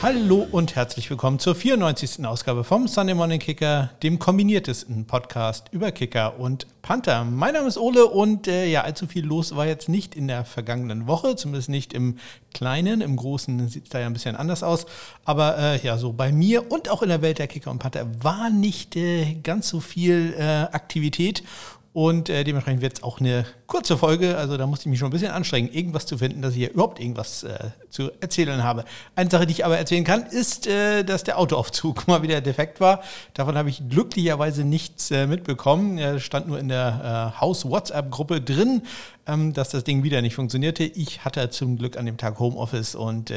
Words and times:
Hallo 0.00 0.46
und 0.52 0.76
herzlich 0.76 1.10
willkommen 1.10 1.40
zur 1.40 1.56
94. 1.56 2.24
Ausgabe 2.24 2.62
vom 2.62 2.86
Sunday 2.86 3.16
Morning 3.16 3.40
Kicker, 3.40 3.90
dem 4.04 4.20
kombiniertesten 4.20 5.06
Podcast 5.06 5.66
über 5.72 5.90
Kicker 5.90 6.38
und 6.38 6.68
Panther. 6.82 7.24
Mein 7.24 7.54
Name 7.54 7.66
ist 7.66 7.78
Ole 7.78 8.06
und 8.06 8.46
äh, 8.46 8.66
ja, 8.66 8.82
allzu 8.82 9.08
viel 9.08 9.26
los 9.26 9.56
war 9.56 9.66
jetzt 9.66 9.88
nicht 9.88 10.14
in 10.14 10.28
der 10.28 10.44
vergangenen 10.44 11.08
Woche, 11.08 11.34
zumindest 11.34 11.68
nicht 11.68 11.94
im 11.94 12.18
Kleinen. 12.54 13.00
Im 13.00 13.16
Großen 13.16 13.68
sieht 13.68 13.84
es 13.84 13.90
da 13.90 13.98
ja 13.98 14.06
ein 14.06 14.12
bisschen 14.12 14.36
anders 14.36 14.62
aus. 14.62 14.86
Aber 15.24 15.58
äh, 15.58 15.80
ja, 15.84 15.98
so 15.98 16.12
bei 16.12 16.30
mir 16.30 16.70
und 16.70 16.88
auch 16.90 17.02
in 17.02 17.08
der 17.08 17.20
Welt 17.20 17.40
der 17.40 17.48
Kicker 17.48 17.72
und 17.72 17.80
Panther 17.80 18.06
war 18.22 18.50
nicht 18.50 18.94
äh, 18.94 19.34
ganz 19.42 19.68
so 19.68 19.80
viel 19.80 20.32
äh, 20.38 20.42
Aktivität. 20.44 21.42
Und 21.92 22.28
äh, 22.28 22.44
dementsprechend 22.44 22.82
wird 22.82 22.98
es 22.98 23.02
auch 23.02 23.18
eine 23.18 23.44
kurze 23.66 23.98
Folge. 23.98 24.36
Also 24.36 24.56
da 24.56 24.68
musste 24.68 24.84
ich 24.84 24.90
mich 24.90 25.00
schon 25.00 25.08
ein 25.08 25.12
bisschen 25.12 25.32
anstrengen, 25.32 25.72
irgendwas 25.72 26.06
zu 26.06 26.18
finden, 26.18 26.42
dass 26.42 26.52
ich 26.52 26.58
hier 26.58 26.70
überhaupt 26.70 27.00
irgendwas 27.00 27.42
äh, 27.42 27.70
zu 27.90 28.10
erzählen 28.20 28.62
habe. 28.62 28.84
Eine 29.16 29.30
Sache, 29.30 29.46
die 29.46 29.52
ich 29.52 29.64
aber 29.64 29.78
erzählen 29.78 30.04
kann, 30.04 30.26
ist, 30.26 30.66
äh, 30.66 31.04
dass 31.04 31.24
der 31.24 31.38
Autoaufzug 31.38 32.06
mal 32.08 32.22
wieder 32.22 32.40
defekt 32.40 32.80
war. 32.80 33.02
Davon 33.34 33.56
habe 33.56 33.70
ich 33.70 33.82
glücklicherweise 33.88 34.64
nichts 34.64 35.10
äh, 35.10 35.26
mitbekommen. 35.26 35.98
Er 35.98 36.20
stand 36.20 36.48
nur 36.48 36.58
in 36.58 36.68
der 36.68 37.32
äh, 37.34 37.40
Haus-WhatsApp-Gruppe 37.40 38.40
drin, 38.40 38.82
ähm, 39.26 39.52
dass 39.52 39.70
das 39.70 39.84
Ding 39.84 40.02
wieder 40.02 40.22
nicht 40.22 40.34
funktionierte. 40.34 40.84
Ich 40.84 41.24
hatte 41.24 41.48
zum 41.50 41.78
Glück 41.78 41.96
an 41.96 42.06
dem 42.06 42.16
Tag 42.16 42.38
Homeoffice 42.38 42.94
und 42.94 43.32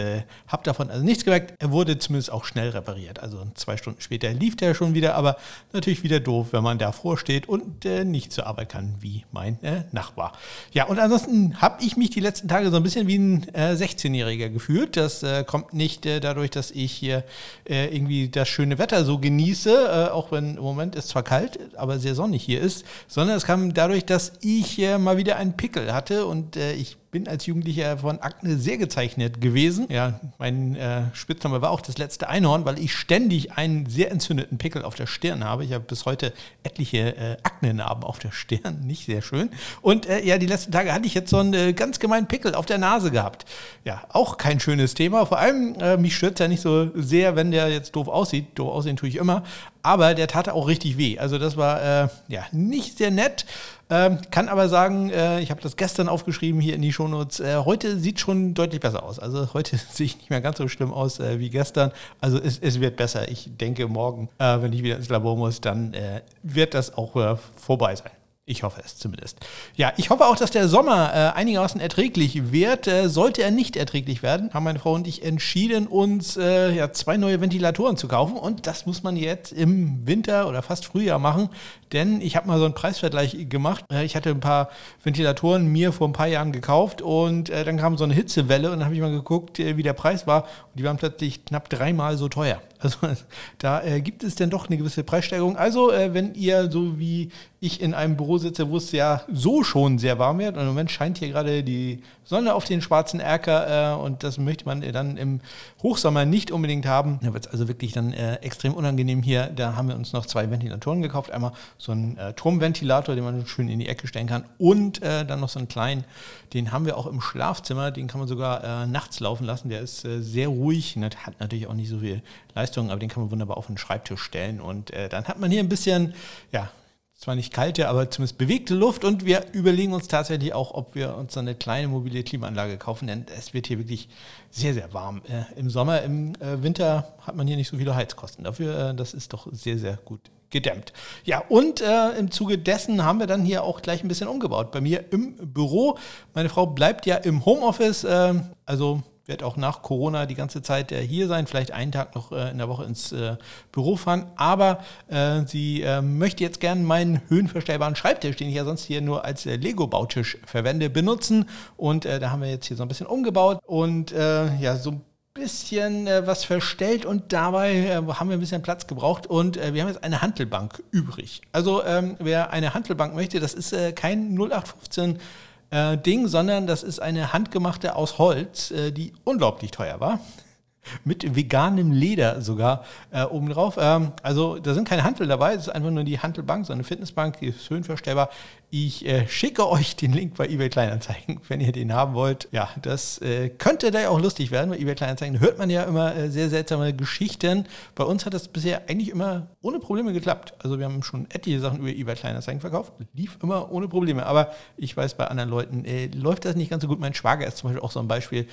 habe 0.48 0.64
davon 0.64 0.90
also 0.90 1.04
nichts 1.04 1.26
gemerkt. 1.26 1.54
Er 1.60 1.72
wurde 1.72 1.98
zumindest 1.98 2.32
auch 2.32 2.46
schnell 2.46 2.70
repariert. 2.70 3.20
Also 3.20 3.46
zwei 3.56 3.78
Stunden 3.78 4.02
später 4.02 4.32
lief 4.32 4.56
der 4.56 4.74
schon 4.74 4.94
wieder, 4.94 5.16
aber 5.16 5.38
natürlich 5.74 6.04
wieder 6.04 6.20
doof, 6.20 6.48
wenn 6.52 6.64
man 6.64 6.78
davor 6.78 7.18
steht 7.18 7.48
und 7.48 7.84
nicht 8.06 8.32
zur 8.32 8.48
Arbeit 8.48 8.70
kann, 8.70 8.96
wie 9.00 9.26
mein 9.32 9.58
Nachbar. 9.92 10.34
Ja, 10.72 10.86
und 10.86 11.00
ansonsten 11.00 11.62
habe 11.62 11.84
ich 11.84 11.98
mich 11.98 12.10
die 12.10 12.20
letzten 12.20 12.48
Tage 12.48 12.70
so 12.70 12.78
ein 12.78 12.84
bisschen 12.84 13.08
wie 13.08 13.18
ein 13.18 13.46
16-Jähriger 13.46 14.41
gefühlt. 14.50 14.98
Das 14.98 15.24
äh, 15.24 15.44
kommt 15.44 15.74
nicht 15.74 16.06
äh, 16.06 16.20
dadurch, 16.20 16.50
dass 16.52 16.72
ich 16.72 16.92
hier 16.92 17.24
äh, 17.68 17.94
irgendwie 17.96 18.30
das 18.30 18.48
schöne 18.48 18.78
Wetter 18.78 19.06
so 19.06 19.20
genieße, 19.20 20.14
auch 20.14 20.32
wenn 20.32 20.58
im 20.58 20.64
Moment 20.64 20.96
es 20.96 21.08
zwar 21.08 21.24
kalt, 21.24 21.60
aber 21.76 22.00
sehr 22.00 22.16
sonnig 22.16 22.44
hier 22.44 22.62
ist, 22.62 22.86
sondern 23.08 23.38
es 23.38 23.46
kam 23.46 23.74
dadurch, 23.74 24.06
dass 24.06 24.34
ich 24.42 24.80
mal 25.00 25.18
wieder 25.18 25.38
einen 25.38 25.58
Pickel 25.58 25.94
hatte 25.94 26.26
und 26.26 26.56
ich 26.56 26.98
bin 27.12 27.28
als 27.28 27.46
Jugendlicher 27.46 27.98
von 27.98 28.20
Akne 28.20 28.58
sehr 28.58 28.78
gezeichnet 28.78 29.42
gewesen. 29.42 29.88
Ja, 29.90 30.22
mein 30.40 30.76
äh, 30.78 31.04
Spitzname 31.14 31.62
war 31.62 31.72
auch 31.72 31.82
das 31.82 31.98
letzte 31.98 32.30
Einhorn, 32.30 32.64
weil 32.64 32.80
ich 32.80 32.96
ständig 32.96 33.52
einen 33.52 33.86
sehr 33.86 34.12
entzündeten 34.12 34.58
Pickel 34.58 34.84
auf 34.84 34.96
der 34.96 35.08
Stirn 35.08 35.44
habe. 35.44 35.66
Ich 35.66 35.74
habe 35.74 35.84
bis 35.84 36.06
heute 36.06 36.32
etliche 36.64 37.18
äh, 37.18 37.38
Aknenarben 37.44 38.06
auf 38.06 38.20
der 38.20 38.32
Stirn, 38.32 38.82
nicht 38.86 39.06
sehr 39.06 39.22
schön. 39.22 39.50
Und 39.82 40.06
äh, 40.06 40.24
ja, 40.26 40.38
die 40.38 40.46
letzten 40.46 40.72
Tage 40.72 40.94
hatte 40.94 41.06
ich 41.06 41.14
jetzt 41.14 41.30
so 41.30 41.38
einen 41.38 41.54
äh, 41.54 41.74
ganz 41.74 42.00
gemeinen 42.00 42.28
Pickel 42.28 42.56
auf 42.56 42.66
der 42.66 42.78
Nase 42.78 43.12
gehabt. 43.12 43.46
Ja, 43.84 44.04
auch 44.10 44.38
kein 44.38 44.62
schönes 44.62 44.94
Thema. 44.94 45.26
Vor 45.26 45.38
allem, 45.38 45.76
äh, 45.82 45.98
mich 45.98 46.16
stört 46.16 46.36
es 46.36 46.40
ja 46.40 46.48
nicht 46.48 46.62
so 46.62 46.92
sehr, 46.96 47.36
wenn 47.36 47.52
der 47.52 47.70
jetzt 47.70 47.94
doof 47.94 48.08
aussieht. 48.08 48.48
Doof 48.56 48.72
aussehen 48.72 48.96
tue 48.96 49.10
ich 49.10 49.18
immer. 49.18 49.44
Aber 49.84 50.14
der 50.14 50.28
tat 50.28 50.50
auch 50.50 50.68
richtig 50.68 50.98
weh. 50.98 51.18
Also 51.18 51.38
das 51.38 51.58
war 51.58 51.82
äh, 51.82 52.08
ja 52.28 52.44
nicht 52.52 52.98
sehr 52.98 53.12
nett. 53.12 53.46
Ähm, 53.90 54.20
kann 54.32 54.48
aber 54.48 54.70
sagen, 54.70 55.10
äh, 55.10 55.42
ich 55.42 55.52
habe 55.52 55.62
das 55.62 55.76
gestern 55.76 56.08
aufgeschrieben 56.08 56.62
hier 56.62 56.76
in 56.76 56.82
die 56.82 56.94
Shownotes. 56.94 57.40
Äh, 57.40 57.58
heute 57.66 58.00
sieht 58.00 58.20
schon 58.20 58.54
deutlich 58.54 58.80
besser 58.80 59.04
aus. 59.04 59.20
Also 59.20 59.54
heute 59.54 59.78
sehe 59.92 60.06
ich 60.06 60.18
nicht 60.18 60.30
mehr 60.30 60.42
ganz 60.42 60.60
so 60.60 60.68
schlimm 60.68 60.94
aus 60.94 61.20
äh, 61.20 61.40
wie 61.40 61.50
gestern. 61.50 61.92
Also 62.22 62.40
es, 62.40 62.60
es, 62.60 62.80
wird 62.80 62.96
besser. 62.96 63.30
Ich 63.30 63.50
denke, 63.58 63.88
morgen, 63.88 64.30
äh, 64.40 64.62
wenn 64.62 64.72
ich 64.72 64.84
wieder 64.84 64.96
ins 64.96 65.10
Labor 65.10 65.36
muss, 65.36 65.60
dann 65.60 65.94
äh, 65.94 66.22
wird 66.44 66.74
das 66.74 66.98
auch 66.98 67.16
äh, 67.16 67.36
vorbei 67.56 67.96
sein. 67.96 68.12
Ich 68.46 68.64
hoffe 68.64 68.82
es 68.84 68.98
zumindest. 68.98 69.38
Ja, 69.76 69.94
ich 69.98 70.10
hoffe 70.10 70.26
auch, 70.26 70.36
dass 70.36 70.50
der 70.50 70.68
Sommer 70.68 71.14
äh, 71.14 71.38
einigermaßen 71.38 71.80
erträglich 71.80 72.52
wird. 72.52 72.88
Äh, 72.88 73.08
sollte 73.08 73.44
er 73.44 73.52
nicht 73.52 73.76
erträglich 73.76 74.24
werden, 74.24 74.52
haben 74.52 74.64
meine 74.64 74.80
Frau 74.80 74.94
und 74.94 75.06
ich 75.06 75.24
entschieden, 75.24 75.86
uns 75.86 76.38
äh, 76.38 76.74
ja, 76.74 76.92
zwei 76.92 77.18
neue 77.18 77.40
Ventilatoren 77.40 77.98
zu 77.98 78.08
kaufen. 78.08 78.36
Und 78.38 78.66
das 78.66 78.88
muss 78.88 79.04
man 79.04 79.16
jetzt 79.16 79.52
im 79.52 80.08
Winter 80.08 80.48
oder 80.48 80.64
fast 80.64 80.86
Frühjahr 80.86 81.20
machen. 81.20 81.50
Denn 81.94 82.22
ich 82.22 82.36
habe 82.36 82.48
mal 82.48 82.58
so 82.58 82.66
einen 82.66 82.74
Preisvergleich 82.74 83.50
gemacht. 83.50 83.84
Äh, 83.92 84.06
ich 84.06 84.16
hatte 84.16 84.30
ein 84.30 84.40
paar 84.40 84.70
Ventilatoren 85.04 85.68
mir 85.68 85.92
vor 85.92 86.08
ein 86.08 86.14
paar 86.14 86.28
Jahren 86.28 86.52
gekauft 86.52 87.02
und 87.02 87.50
äh, 87.50 87.66
dann 87.66 87.78
kam 87.78 87.98
so 87.98 88.04
eine 88.04 88.14
Hitzewelle 88.14 88.72
und 88.72 88.80
dann 88.80 88.86
habe 88.86 88.96
ich 88.96 89.02
mal 89.02 89.12
geguckt, 89.12 89.60
äh, 89.60 89.76
wie 89.76 89.84
der 89.84 89.94
Preis 89.94 90.26
war. 90.28 90.44
Und 90.44 90.80
die 90.80 90.84
waren 90.84 90.98
plötzlich 90.98 91.44
knapp 91.46 91.70
dreimal 91.70 92.18
so 92.18 92.30
teuer. 92.30 92.62
Also 92.82 92.98
da 93.60 94.00
gibt 94.00 94.24
es 94.24 94.34
denn 94.34 94.50
doch 94.50 94.68
eine 94.68 94.76
gewisse 94.76 95.04
Preissteigerung. 95.04 95.56
Also 95.56 95.92
wenn 95.92 96.34
ihr 96.34 96.72
so 96.72 96.98
wie 96.98 97.30
ich 97.60 97.80
in 97.80 97.94
einem 97.94 98.18
Büro 98.18 98.40
sitze, 98.40 98.72
wo 98.72 98.78
es 98.78 98.92
ja 98.92 99.22
so 99.32 99.64
schon 99.64 100.00
sehr 100.00 100.18
warm 100.18 100.40
wird 100.40 100.56
und 100.56 100.62
im 100.62 100.70
Moment 100.70 100.90
scheint 100.90 101.20
hier 101.20 101.28
gerade 101.30 101.62
die 101.62 102.02
Sonne 102.24 102.56
auf 102.56 102.66
den 102.66 102.82
schwarzen 102.82 103.20
Erker 103.20 104.00
und 104.00 104.24
das 104.24 104.40
möchte 104.40 104.66
man 104.66 104.82
dann 104.82 105.16
im 105.18 105.42
Hochsommer 105.84 106.26
nicht 106.26 106.50
unbedingt 106.50 106.88
haben. 106.88 107.20
Da 107.22 107.36
wird 107.36 107.46
es 107.46 107.52
also 107.52 107.68
wirklich 107.68 107.92
dann 107.92 108.14
extrem 108.14 108.74
unangenehm 108.74 109.22
hier. 109.22 109.52
Da 109.56 109.76
haben 109.76 109.88
wir 109.88 109.96
uns 109.96 110.12
noch 110.12 110.26
zwei 110.26 110.50
Ventilatoren 110.50 111.04
gekauft. 111.04 111.30
Einmal 111.30 111.52
so 111.82 111.92
einen 111.92 112.18
äh, 112.18 112.34
Turmventilator, 112.34 113.16
den 113.16 113.24
man 113.24 113.48
schön 113.48 113.68
in 113.68 113.80
die 113.80 113.88
Ecke 113.88 114.08
stellen 114.08 114.28
kann 114.28 114.46
und 114.60 115.02
äh, 115.02 115.26
dann 115.26 115.40
noch 115.40 115.50
so 115.50 115.58
einen 115.58 115.68
kleinen, 115.68 116.04
den 116.54 116.72
haben 116.72 116.86
wir 116.86 116.98
auch 116.98 117.08
im 117.08 117.22
Schlafzimmer. 117.22 117.92
Den 117.92 118.08
kann 118.08 118.20
man 118.20 118.28
sogar 118.28 118.86
nachts 118.86 119.20
laufen 119.20 119.46
lassen. 119.46 119.70
Der 119.70 119.82
ist 119.82 120.02
sehr 120.02 120.48
ruhig, 120.50 120.98
hat 120.98 121.40
natürlich 121.40 121.68
auch 121.68 121.74
nicht 121.74 121.90
so 121.90 122.00
viel 122.00 122.22
Leistung 122.54 122.92
aber 122.92 123.00
den 123.00 123.10
kann 123.10 123.24
man 123.24 123.32
wunderbar 123.32 123.58
auf 123.58 123.68
den 123.68 123.78
Schreibtisch 123.78 124.22
stellen. 124.22 124.62
Und 124.62 124.92
äh, 124.92 125.10
dann 125.10 125.26
hat 125.26 125.40
man 125.40 125.50
hier 125.50 125.62
ein 125.62 125.70
bisschen, 125.70 126.14
ja, 126.52 126.70
zwar 127.16 127.36
nicht 127.36 127.54
kalte, 127.54 127.88
aber 127.88 128.10
zumindest 128.10 128.38
bewegte 128.38 128.74
Luft. 128.74 129.04
Und 129.04 129.26
wir 129.26 129.46
überlegen 129.54 129.94
uns 129.94 130.08
tatsächlich 130.08 130.54
auch, 130.54 130.74
ob 130.74 130.96
wir 130.96 131.16
uns 131.16 131.38
eine 131.38 131.56
kleine 131.56 131.88
mobile 131.88 132.24
Klimaanlage 132.24 132.78
kaufen, 132.78 133.08
denn 133.08 133.26
es 133.38 133.54
wird 133.54 133.68
hier 133.68 133.78
wirklich 133.78 134.10
sehr, 134.50 134.74
sehr 134.74 134.94
warm. 134.94 135.22
Äh, 135.28 135.60
Im 135.60 135.70
Sommer, 135.70 136.02
im 136.02 136.34
äh, 136.36 136.62
Winter 136.62 137.14
hat 137.22 137.36
man 137.36 137.48
hier 137.48 137.58
nicht 137.58 137.70
so 137.70 137.78
viele 137.78 137.96
Heizkosten. 137.96 138.44
Dafür, 138.44 138.90
äh, 138.90 138.96
das 138.96 139.14
ist 139.14 139.34
doch 139.34 139.48
sehr, 139.52 139.78
sehr 139.78 139.98
gut 139.98 140.22
gedämmt. 140.52 140.94
Ja, 141.24 141.44
und 141.50 141.82
äh, 141.82 142.12
im 142.12 142.30
Zuge 142.30 142.58
dessen 142.58 143.04
haben 143.04 143.20
wir 143.20 143.28
dann 143.28 143.44
hier 143.44 143.64
auch 143.64 143.82
gleich 143.82 144.04
ein 144.04 144.08
bisschen 144.08 144.28
umgebaut. 144.28 144.72
Bei 144.72 144.82
mir 144.82 145.06
im 145.12 145.36
Büro. 145.38 145.98
Meine 146.34 146.50
Frau 146.50 146.68
bleibt 146.68 147.06
ja 147.06 147.16
im 147.16 147.46
Homeoffice, 147.46 148.04
äh, 148.04 148.34
also 148.66 149.02
werde 149.26 149.46
auch 149.46 149.56
nach 149.56 149.82
Corona 149.82 150.26
die 150.26 150.36
ganze 150.36 150.62
Zeit 150.62 150.92
äh, 150.92 151.02
hier 151.02 151.28
sein, 151.28 151.48
vielleicht 151.48 151.72
einen 151.72 151.92
Tag 151.92 152.16
noch 152.16 152.32
äh, 152.32 152.50
in 152.52 152.58
der 152.58 152.68
Woche 152.68 152.84
ins 152.84 153.12
äh, 153.12 153.38
Büro 153.72 153.96
fahren. 153.96 154.28
Aber 154.36 154.80
äh, 155.08 155.46
sie 155.46 155.82
äh, 155.82 156.02
möchte 156.02 156.44
jetzt 156.44 156.60
gerne 156.60 156.82
meinen 156.82 157.22
höhenverstellbaren 157.30 157.96
Schreibtisch, 157.96 158.36
den 158.36 158.50
ich 158.50 158.56
ja 158.56 158.66
sonst 158.66 158.84
hier 158.84 159.02
nur 159.02 159.24
als 159.24 159.46
Lego-Bautisch 159.46 160.38
verwende, 160.46 160.90
benutzen. 160.90 161.48
Und 161.78 162.06
da 162.06 162.32
haben 162.32 162.42
wir 162.42 162.50
jetzt 162.50 162.66
hier 162.66 162.78
so 162.78 162.84
ein 162.84 162.88
bisschen 162.90 163.08
umgebaut 163.08 163.60
und 163.66 164.12
ja, 164.12 164.76
so 164.76 164.92
ein 164.92 165.02
bisschen 165.34 166.08
äh, 166.08 166.28
was 166.28 166.44
verstellt 166.44 167.06
und 167.06 167.32
dabei 167.34 167.76
äh, 167.76 167.96
haben 167.96 168.30
wir 168.30 168.38
ein 168.38 168.40
bisschen 168.40 168.62
Platz 168.62 168.88
gebraucht 168.88 169.28
und 169.28 169.58
äh, 169.58 169.74
wir 169.74 169.82
haben 169.82 169.90
jetzt 169.90 170.04
eine 170.04 170.22
Handelbank 170.22 170.84
übrig. 170.92 171.42
Also 171.52 171.84
ähm, 171.84 172.16
wer 172.20 172.52
eine 172.52 172.74
Handelbank 172.74 173.16
möchte, 173.16 173.40
das 173.40 173.54
ist 173.54 173.74
kein 173.96 174.36
0815 174.38 175.20
äh, 175.72 175.98
Ding, 175.98 176.28
sondern 176.28 176.68
das 176.68 176.84
ist 176.84 177.00
eine 177.00 177.34
handgemachte 177.34 177.96
aus 177.96 178.18
Holz, 178.18 178.72
äh, 178.72 178.92
die 178.92 179.14
unglaublich 179.24 179.72
teuer 179.72 180.00
war 180.00 180.20
mit 181.04 181.36
veganem 181.36 181.92
Leder 181.92 182.42
sogar 182.42 182.84
äh, 183.12 183.24
obendrauf. 183.24 183.78
Ähm, 183.80 184.12
also 184.24 184.60
da 184.60 184.74
sind 184.74 184.88
keine 184.88 185.04
Hantel 185.04 185.28
dabei, 185.28 185.54
es 185.54 185.64
ist 185.64 185.70
einfach 185.70 185.92
nur 185.92 186.04
die 186.04 186.20
Hantelbank, 186.20 186.66
so 186.66 186.74
eine 186.74 186.84
Fitnessbank, 186.84 187.40
die 187.40 187.48
ist 187.48 187.70
höhenverstellbar. 187.70 188.30
Ich 188.74 189.06
äh, 189.06 189.28
schicke 189.28 189.70
euch 189.70 189.98
den 189.98 190.14
Link 190.14 190.36
bei 190.38 190.48
eBay 190.48 190.70
Kleinanzeigen, 190.70 191.42
wenn 191.50 191.60
ihr 191.60 191.74
den 191.74 191.94
haben 191.94 192.14
wollt. 192.14 192.48
Ja, 192.52 192.70
das 192.82 193.18
äh, 193.22 193.50
könnte 193.50 193.92
da 193.92 194.00
ja 194.00 194.10
auch 194.10 194.20
lustig 194.20 194.50
werden. 194.50 194.70
Bei 194.70 194.78
eBay 194.78 194.96
Kleinanzeigen 194.96 195.40
hört 195.40 195.58
man 195.58 195.70
ja 195.70 195.84
immer 195.84 196.16
äh, 196.16 196.30
sehr 196.30 196.50
seltsame 196.50 196.94
Geschichten. 196.94 197.66
Bei 197.96 198.06
uns 198.06 198.26
hat 198.26 198.34
das 198.34 198.48
bisher 198.48 198.90
eigentlich 198.90 199.10
immer 199.10 199.48
ohne 199.62 199.80
Probleme 199.80 200.14
geklappt. 200.14 200.54
Also 200.60 200.80
wir 200.80 200.86
haben 200.86 201.04
schon 201.04 201.30
etliche 201.32 201.60
Sachen 201.60 201.80
über 201.80 201.90
eBay 201.90 202.16
Kleinanzeigen 202.16 202.62
verkauft. 202.62 202.94
Lief 203.14 203.38
immer 203.44 203.72
ohne 203.72 203.90
Probleme. 203.90 204.26
Aber 204.26 204.52
ich 204.78 204.96
weiß, 204.96 205.16
bei 205.16 205.28
anderen 205.28 205.50
Leuten 205.50 205.84
äh, 205.84 206.08
läuft 206.08 206.46
das 206.46 206.56
nicht 206.56 206.70
ganz 206.70 206.82
so 206.82 206.88
gut. 206.88 207.00
Mein 207.00 207.14
Schwager 207.14 207.46
ist 207.46 207.58
zum 207.58 207.70
Beispiel 207.70 207.86
auch 207.86 207.92
so 207.92 208.00
ein 208.00 208.08
Beispiel 208.08 208.48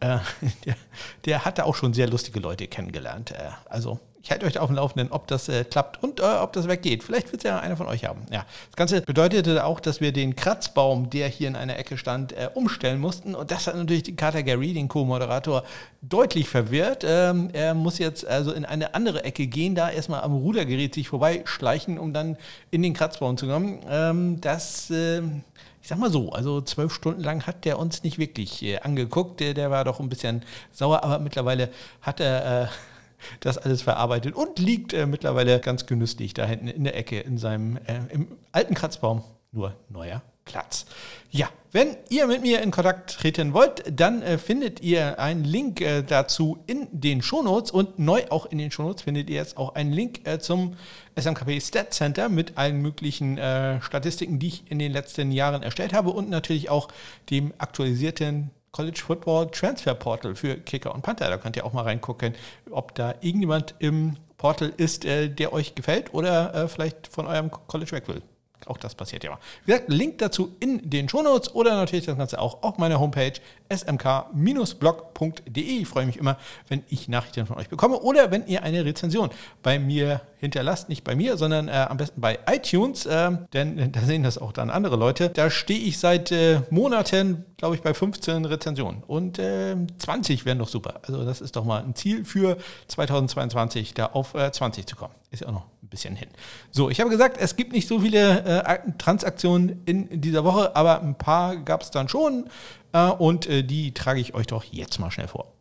äh, 0.00 0.18
der, 0.64 0.76
der, 1.24 1.44
hatte 1.44 1.64
auch 1.64 1.74
schon 1.74 1.92
sehr 1.92 2.08
lustige 2.08 2.40
Leute 2.40 2.66
kennengelernt. 2.66 3.32
Äh, 3.32 3.50
also 3.68 3.98
ich 4.28 4.32
halte 4.32 4.44
euch 4.44 4.58
auf 4.58 4.66
dem 4.66 4.76
Laufenden, 4.76 5.10
ob 5.10 5.26
das 5.26 5.48
äh, 5.48 5.64
klappt 5.64 6.02
und 6.02 6.20
äh, 6.20 6.22
ob 6.22 6.52
das 6.52 6.68
weggeht. 6.68 7.02
Vielleicht 7.02 7.32
wird 7.32 7.44
es 7.44 7.48
ja 7.48 7.60
einer 7.60 7.78
von 7.78 7.86
euch 7.86 8.04
haben. 8.04 8.26
Ja. 8.30 8.44
Das 8.66 8.76
Ganze 8.76 9.00
bedeutete 9.00 9.64
auch, 9.64 9.80
dass 9.80 10.02
wir 10.02 10.12
den 10.12 10.36
Kratzbaum, 10.36 11.08
der 11.08 11.28
hier 11.28 11.48
in 11.48 11.56
einer 11.56 11.78
Ecke 11.78 11.96
stand, 11.96 12.32
äh, 12.32 12.50
umstellen 12.52 13.00
mussten. 13.00 13.34
Und 13.34 13.50
das 13.50 13.66
hat 13.66 13.76
natürlich 13.76 14.02
den 14.02 14.16
Carter 14.16 14.42
Gary, 14.42 14.74
den 14.74 14.88
Co-Moderator, 14.88 15.62
deutlich 16.02 16.48
verwirrt. 16.48 17.04
Ähm, 17.08 17.48
er 17.52 17.72
muss 17.72 17.98
jetzt 17.98 18.26
also 18.26 18.52
in 18.52 18.66
eine 18.66 18.94
andere 18.94 19.24
Ecke 19.24 19.46
gehen, 19.46 19.74
da 19.74 19.88
erstmal 19.88 20.20
am 20.20 20.34
Rudergerät 20.34 20.94
sich 20.94 21.08
vorbeischleichen, 21.08 21.98
um 21.98 22.12
dann 22.12 22.36
in 22.70 22.82
den 22.82 22.92
Kratzbaum 22.92 23.38
zu 23.38 23.46
kommen. 23.46 23.80
Ähm, 23.88 24.40
das 24.42 24.90
ähm, 24.90 25.42
ich 25.82 25.88
sag 25.88 25.98
mal 25.98 26.10
so, 26.10 26.32
also 26.32 26.60
zwölf 26.60 26.92
Stunden 26.92 27.22
lang 27.22 27.46
hat 27.46 27.64
der 27.64 27.78
uns 27.78 28.02
nicht 28.02 28.18
wirklich 28.18 28.62
äh, 28.62 28.78
angeguckt. 28.78 29.40
Der, 29.40 29.54
der 29.54 29.70
war 29.70 29.84
doch 29.84 30.00
ein 30.00 30.08
bisschen 30.08 30.42
sauer, 30.72 31.04
aber 31.04 31.18
mittlerweile 31.18 31.70
hat 32.02 32.20
er 32.20 32.62
äh, 32.62 32.66
das 33.40 33.58
alles 33.58 33.82
verarbeitet 33.82 34.34
und 34.34 34.58
liegt 34.58 34.92
äh, 34.92 35.06
mittlerweile 35.06 35.60
ganz 35.60 35.86
genüsslich 35.86 36.34
da 36.34 36.44
hinten 36.44 36.68
in 36.68 36.84
der 36.84 36.96
Ecke 36.96 37.20
in 37.20 37.38
seinem 37.38 37.76
äh, 37.86 38.00
im 38.10 38.28
alten 38.52 38.74
Kratzbaum. 38.74 39.22
Nur 39.50 39.74
neuer 39.88 40.22
Platz. 40.48 40.86
Ja, 41.30 41.48
wenn 41.72 41.96
ihr 42.08 42.26
mit 42.26 42.40
mir 42.40 42.62
in 42.62 42.70
Kontakt 42.70 43.20
treten 43.20 43.52
wollt, 43.52 43.84
dann 43.90 44.22
äh, 44.22 44.38
findet 44.38 44.80
ihr 44.80 45.18
einen 45.18 45.44
Link 45.44 45.82
äh, 45.82 46.02
dazu 46.02 46.58
in 46.66 46.88
den 46.90 47.20
Shownotes 47.20 47.70
und 47.70 47.98
neu 47.98 48.24
auch 48.30 48.46
in 48.46 48.56
den 48.56 48.70
Shownotes 48.70 49.02
findet 49.02 49.28
ihr 49.28 49.36
jetzt 49.36 49.58
auch 49.58 49.74
einen 49.74 49.92
Link 49.92 50.26
äh, 50.26 50.38
zum 50.38 50.76
SMKP 51.20 51.60
Stat 51.60 51.92
Center 51.92 52.30
mit 52.30 52.56
allen 52.56 52.80
möglichen 52.80 53.36
äh, 53.36 53.82
Statistiken, 53.82 54.38
die 54.38 54.48
ich 54.48 54.70
in 54.70 54.78
den 54.78 54.92
letzten 54.92 55.30
Jahren 55.30 55.62
erstellt 55.62 55.92
habe 55.92 56.08
und 56.10 56.30
natürlich 56.30 56.70
auch 56.70 56.88
dem 57.28 57.52
aktualisierten 57.58 58.50
College 58.72 59.00
Football 59.04 59.50
Transfer 59.50 59.94
Portal 59.94 60.34
für 60.34 60.56
Kicker 60.56 60.94
und 60.94 61.02
Panther. 61.02 61.28
Da 61.28 61.36
könnt 61.36 61.56
ihr 61.56 61.66
auch 61.66 61.74
mal 61.74 61.82
reingucken, 61.82 62.34
ob 62.70 62.94
da 62.94 63.14
irgendjemand 63.20 63.74
im 63.80 64.16
Portal 64.38 64.72
ist, 64.78 65.04
äh, 65.04 65.28
der 65.28 65.52
euch 65.52 65.74
gefällt 65.74 66.14
oder 66.14 66.54
äh, 66.54 66.68
vielleicht 66.68 67.08
von 67.08 67.26
eurem 67.26 67.50
College 67.50 67.92
weg 67.92 68.08
will. 68.08 68.22
Auch 68.68 68.76
das 68.76 68.94
passiert 68.94 69.24
ja 69.24 69.30
mal. 69.30 69.38
Wie 69.64 69.72
gesagt, 69.72 69.88
Link 69.90 70.18
dazu 70.18 70.54
in 70.60 70.88
den 70.88 71.08
Shownotes 71.08 71.54
oder 71.54 71.74
natürlich 71.76 72.06
das 72.06 72.16
Ganze 72.16 72.38
auch 72.38 72.62
auf 72.62 72.78
meiner 72.78 73.00
Homepage 73.00 73.32
smk-blog.de. 73.70 75.62
Ich 75.62 75.88
freue 75.88 76.06
mich 76.06 76.16
immer, 76.16 76.38
wenn 76.68 76.82
ich 76.88 77.08
Nachrichten 77.08 77.46
von 77.46 77.56
euch 77.56 77.68
bekomme 77.68 77.98
oder 77.98 78.30
wenn 78.30 78.46
ihr 78.46 78.62
eine 78.62 78.84
Rezension 78.84 79.30
bei 79.62 79.78
mir 79.78 80.20
hinterlasst. 80.40 80.88
Nicht 80.88 81.04
bei 81.04 81.14
mir, 81.14 81.36
sondern 81.36 81.68
äh, 81.68 81.86
am 81.88 81.96
besten 81.96 82.20
bei 82.20 82.38
iTunes, 82.46 83.06
äh, 83.06 83.30
denn 83.52 83.92
da 83.92 84.00
sehen 84.00 84.22
das 84.22 84.38
auch 84.38 84.52
dann 84.52 84.70
andere 84.70 84.96
Leute. 84.96 85.28
Da 85.30 85.50
stehe 85.50 85.80
ich 85.80 85.98
seit 85.98 86.32
äh, 86.32 86.60
Monaten, 86.70 87.44
glaube 87.56 87.74
ich, 87.74 87.82
bei 87.82 87.94
15 87.94 88.44
Rezensionen 88.44 89.02
und 89.06 89.36
20 89.36 90.40
ähm, 90.40 90.46
wären 90.46 90.58
doch 90.58 90.68
super. 90.68 91.00
Also 91.02 91.24
das 91.24 91.40
ist 91.40 91.56
doch 91.56 91.64
mal 91.64 91.82
ein 91.82 91.94
Ziel 91.94 92.24
für 92.24 92.56
2022, 92.88 93.94
da 93.94 94.06
auf 94.06 94.32
20 94.32 94.82
äh, 94.82 94.86
zu 94.86 94.96
kommen. 94.96 95.14
Ist 95.30 95.40
ja 95.40 95.48
auch 95.48 95.52
noch 95.52 95.66
ein 95.82 95.88
bisschen 95.88 96.16
hin. 96.16 96.28
So, 96.70 96.88
ich 96.88 97.00
habe 97.00 97.10
gesagt, 97.10 97.36
es 97.38 97.56
gibt 97.56 97.72
nicht 97.72 97.88
so 97.88 98.00
viele 98.00 98.57
äh, 98.66 98.78
Transaktionen 98.98 99.82
in 99.84 100.20
dieser 100.20 100.44
Woche, 100.44 100.74
aber 100.74 101.00
ein 101.00 101.16
paar 101.16 101.56
gab 101.56 101.82
es 101.82 101.90
dann 101.90 102.08
schon 102.08 102.48
äh, 102.92 103.08
und 103.08 103.46
äh, 103.46 103.62
die 103.62 103.92
trage 103.92 104.20
ich 104.20 104.34
euch 104.34 104.46
doch 104.46 104.64
jetzt 104.64 104.98
mal 104.98 105.10
schnell 105.10 105.28
vor. 105.28 105.52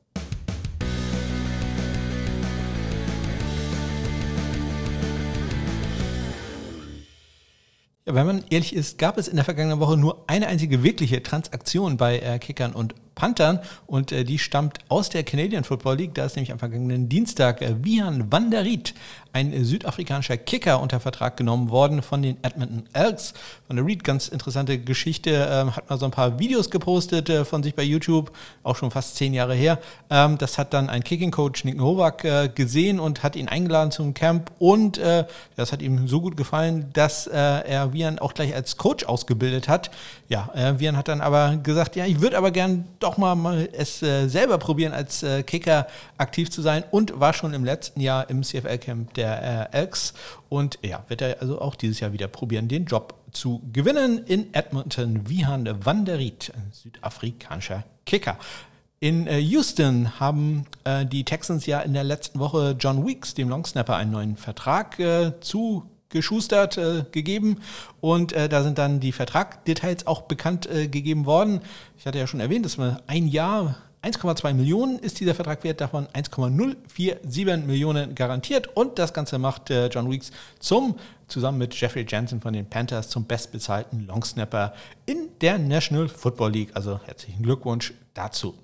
Wenn 8.06 8.26
man 8.26 8.46
ehrlich 8.50 8.74
ist, 8.74 8.98
gab 8.98 9.18
es 9.18 9.28
in 9.28 9.36
der 9.36 9.44
vergangenen 9.44 9.82
Woche 9.82 9.98
nur 9.98 10.24
eine 10.28 10.48
einzige 10.48 10.82
wirkliche 10.82 11.22
Transaktion 11.22 11.98
bei 11.98 12.40
Kickern 12.40 12.72
und 12.72 12.96
Panthern 13.18 13.60
und 13.88 14.12
äh, 14.12 14.24
die 14.24 14.40
stammt 14.40 14.78
aus 14.88 15.10
der 15.10 15.24
Canadian 15.24 15.64
Football 15.64 15.98
League. 15.98 16.14
Da 16.14 16.26
ist 16.26 16.36
nämlich 16.36 16.52
am 16.52 16.60
vergangenen 16.60 17.10
Dienstag 17.10 17.62
äh, 17.62 17.76
Vian 17.84 18.32
van 18.32 18.52
der 18.52 18.64
Riet, 18.64 18.94
ein 19.34 19.54
äh, 19.54 19.64
südafrikanischer 19.64 20.38
Kicker, 20.38 20.80
unter 20.82 21.00
Vertrag 21.00 21.38
genommen 21.38 21.70
worden 21.70 22.02
von 22.02 22.22
den 22.22 22.38
Edmonton 22.44 22.84
Elks. 22.94 23.34
Van 23.68 23.78
der 23.78 23.86
Riet, 23.86 24.04
ganz 24.04 24.28
interessante 24.28 24.80
Geschichte, 24.80 25.48
ähm, 25.50 25.76
hat 25.76 25.90
mal 25.90 25.98
so 25.98 26.06
ein 26.06 26.12
paar 26.12 26.40
Videos 26.40 26.70
gepostet 26.70 27.30
äh, 27.30 27.46
von 27.46 27.64
sich 27.64 27.76
bei 27.76 27.84
YouTube, 27.84 28.32
auch 28.64 28.76
schon 28.76 28.92
fast 28.92 29.16
zehn 29.16 29.34
Jahre 29.34 29.56
her. 29.56 29.80
Ähm, 30.10 30.38
das 30.38 30.58
hat 30.58 30.74
dann 30.74 30.90
ein 30.90 31.04
Kicking-Coach, 31.04 31.64
Nick 31.64 31.78
Nowak, 31.78 32.24
äh, 32.24 32.50
gesehen 32.54 33.00
und 33.00 33.24
hat 33.24 33.36
ihn 33.36 33.48
eingeladen 33.48 33.92
zum 33.92 34.14
Camp 34.14 34.52
und 34.60 34.98
äh, 34.98 35.26
das 35.56 35.72
hat 35.72 35.82
ihm 35.82 36.08
so 36.08 36.22
gut 36.22 36.38
gefallen, 36.38 36.90
dass 36.94 37.28
er 37.28 37.94
Vian 37.94 38.20
auch 38.20 38.34
gleich 38.34 38.54
als 38.54 38.78
Coach 38.78 39.06
ausgebildet 39.06 39.68
hat. 39.68 39.92
Ja, 40.30 40.50
Vian 40.78 40.98
hat 40.98 41.08
dann 41.08 41.22
aber 41.22 41.58
gesagt, 41.58 41.96
ja, 41.96 42.06
ich 42.06 42.22
würde 42.22 42.38
aber 42.38 42.52
gern 42.52 42.86
doch 43.00 43.07
doch 43.08 43.18
mal, 43.18 43.36
mal 43.36 43.70
es 43.72 44.02
äh, 44.04 44.28
selber 44.28 44.58
probieren, 44.58 44.94
als 44.94 45.24
äh, 45.24 45.44
Kicker 45.44 45.88
aktiv 46.18 46.52
zu 46.52 46.62
sein 46.62 46.84
und 46.92 47.20
war 47.20 47.34
schon 47.34 47.54
im 47.54 47.64
letzten 47.64 48.02
Jahr 48.02 48.30
im 48.30 48.44
CFL-Camp 48.44 49.14
der 49.14 49.72
äh, 49.74 49.78
Elks 49.78 50.14
und 50.50 50.78
ja, 50.84 51.04
wird 51.08 51.22
er 51.22 51.42
also 51.42 51.62
auch 51.62 51.76
dieses 51.76 52.02
Jahr 52.02 52.12
wieder 52.12 52.28
probieren, 52.28 52.68
den 52.68 52.86
Job 52.86 53.16
zu 53.32 53.62
gewinnen 53.72 54.26
in 54.26 54.54
Edmonton. 54.54 55.30
Wihan 55.30 55.86
van 55.86 56.04
der 56.04 56.20
Riet, 56.20 56.52
ein 56.56 56.72
südafrikanischer 56.74 57.84
Kicker. 58.06 58.38
In 59.00 59.28
äh, 59.28 59.38
Houston 59.38 60.20
haben 60.20 60.66
äh, 60.84 61.06
die 61.06 61.24
Texans 61.24 61.66
ja 61.66 61.80
in 61.82 61.94
der 61.94 62.04
letzten 62.04 62.40
Woche 62.40 62.76
John 62.80 63.06
Weeks, 63.08 63.36
dem 63.36 63.48
Longsnapper, 63.48 63.96
einen 63.96 64.12
neuen 64.12 64.36
Vertrag 64.38 65.00
äh, 65.00 65.40
zu 65.40 65.90
geschustert 66.10 66.78
äh, 66.78 67.04
gegeben 67.12 67.58
und 68.02 68.34
äh, 68.34 68.50
da 68.50 68.64
sind 68.64 68.78
dann 68.78 69.00
die 69.00 69.12
Vertragdetails 69.12 70.08
auch 70.08 70.22
bekannt 70.22 70.70
äh, 70.70 70.88
gegeben 70.88 71.26
worden. 71.26 71.62
Ich 71.98 72.06
hatte 72.06 72.18
ja 72.18 72.28
schon 72.28 72.40
erwähnt, 72.40 72.66
dass 72.66 72.78
man 72.78 73.00
ein 73.08 73.28
Jahr 73.28 73.76
1,2 74.04 74.54
Millionen 74.54 75.00
ist 75.00 75.20
dieser 75.20 75.36
Vertrag 75.36 75.64
wert, 75.64 75.82
davon 75.82 76.08
1,047 76.14 77.66
Millionen 77.66 78.16
garantiert 78.16 78.70
und 78.76 79.00
das 79.00 79.14
Ganze 79.14 79.40
macht 79.40 79.70
äh, 79.70 79.88
John 79.88 80.10
Weeks 80.10 80.32
zum 80.60 80.96
zusammen 81.28 81.58
mit 81.58 81.80
Jeffrey 81.80 82.06
Jensen 82.08 82.40
von 82.40 82.54
den 82.54 82.70
Panthers 82.70 83.10
zum 83.10 83.26
bestbezahlten 83.26 84.08
Longsnapper 84.08 84.74
in 85.06 85.30
der 85.42 85.58
National 85.58 86.08
Football 86.08 86.52
League. 86.52 86.72
Also 86.74 87.00
herzlichen 87.06 87.44
Glückwunsch 87.44 87.94
dazu. 88.14 88.56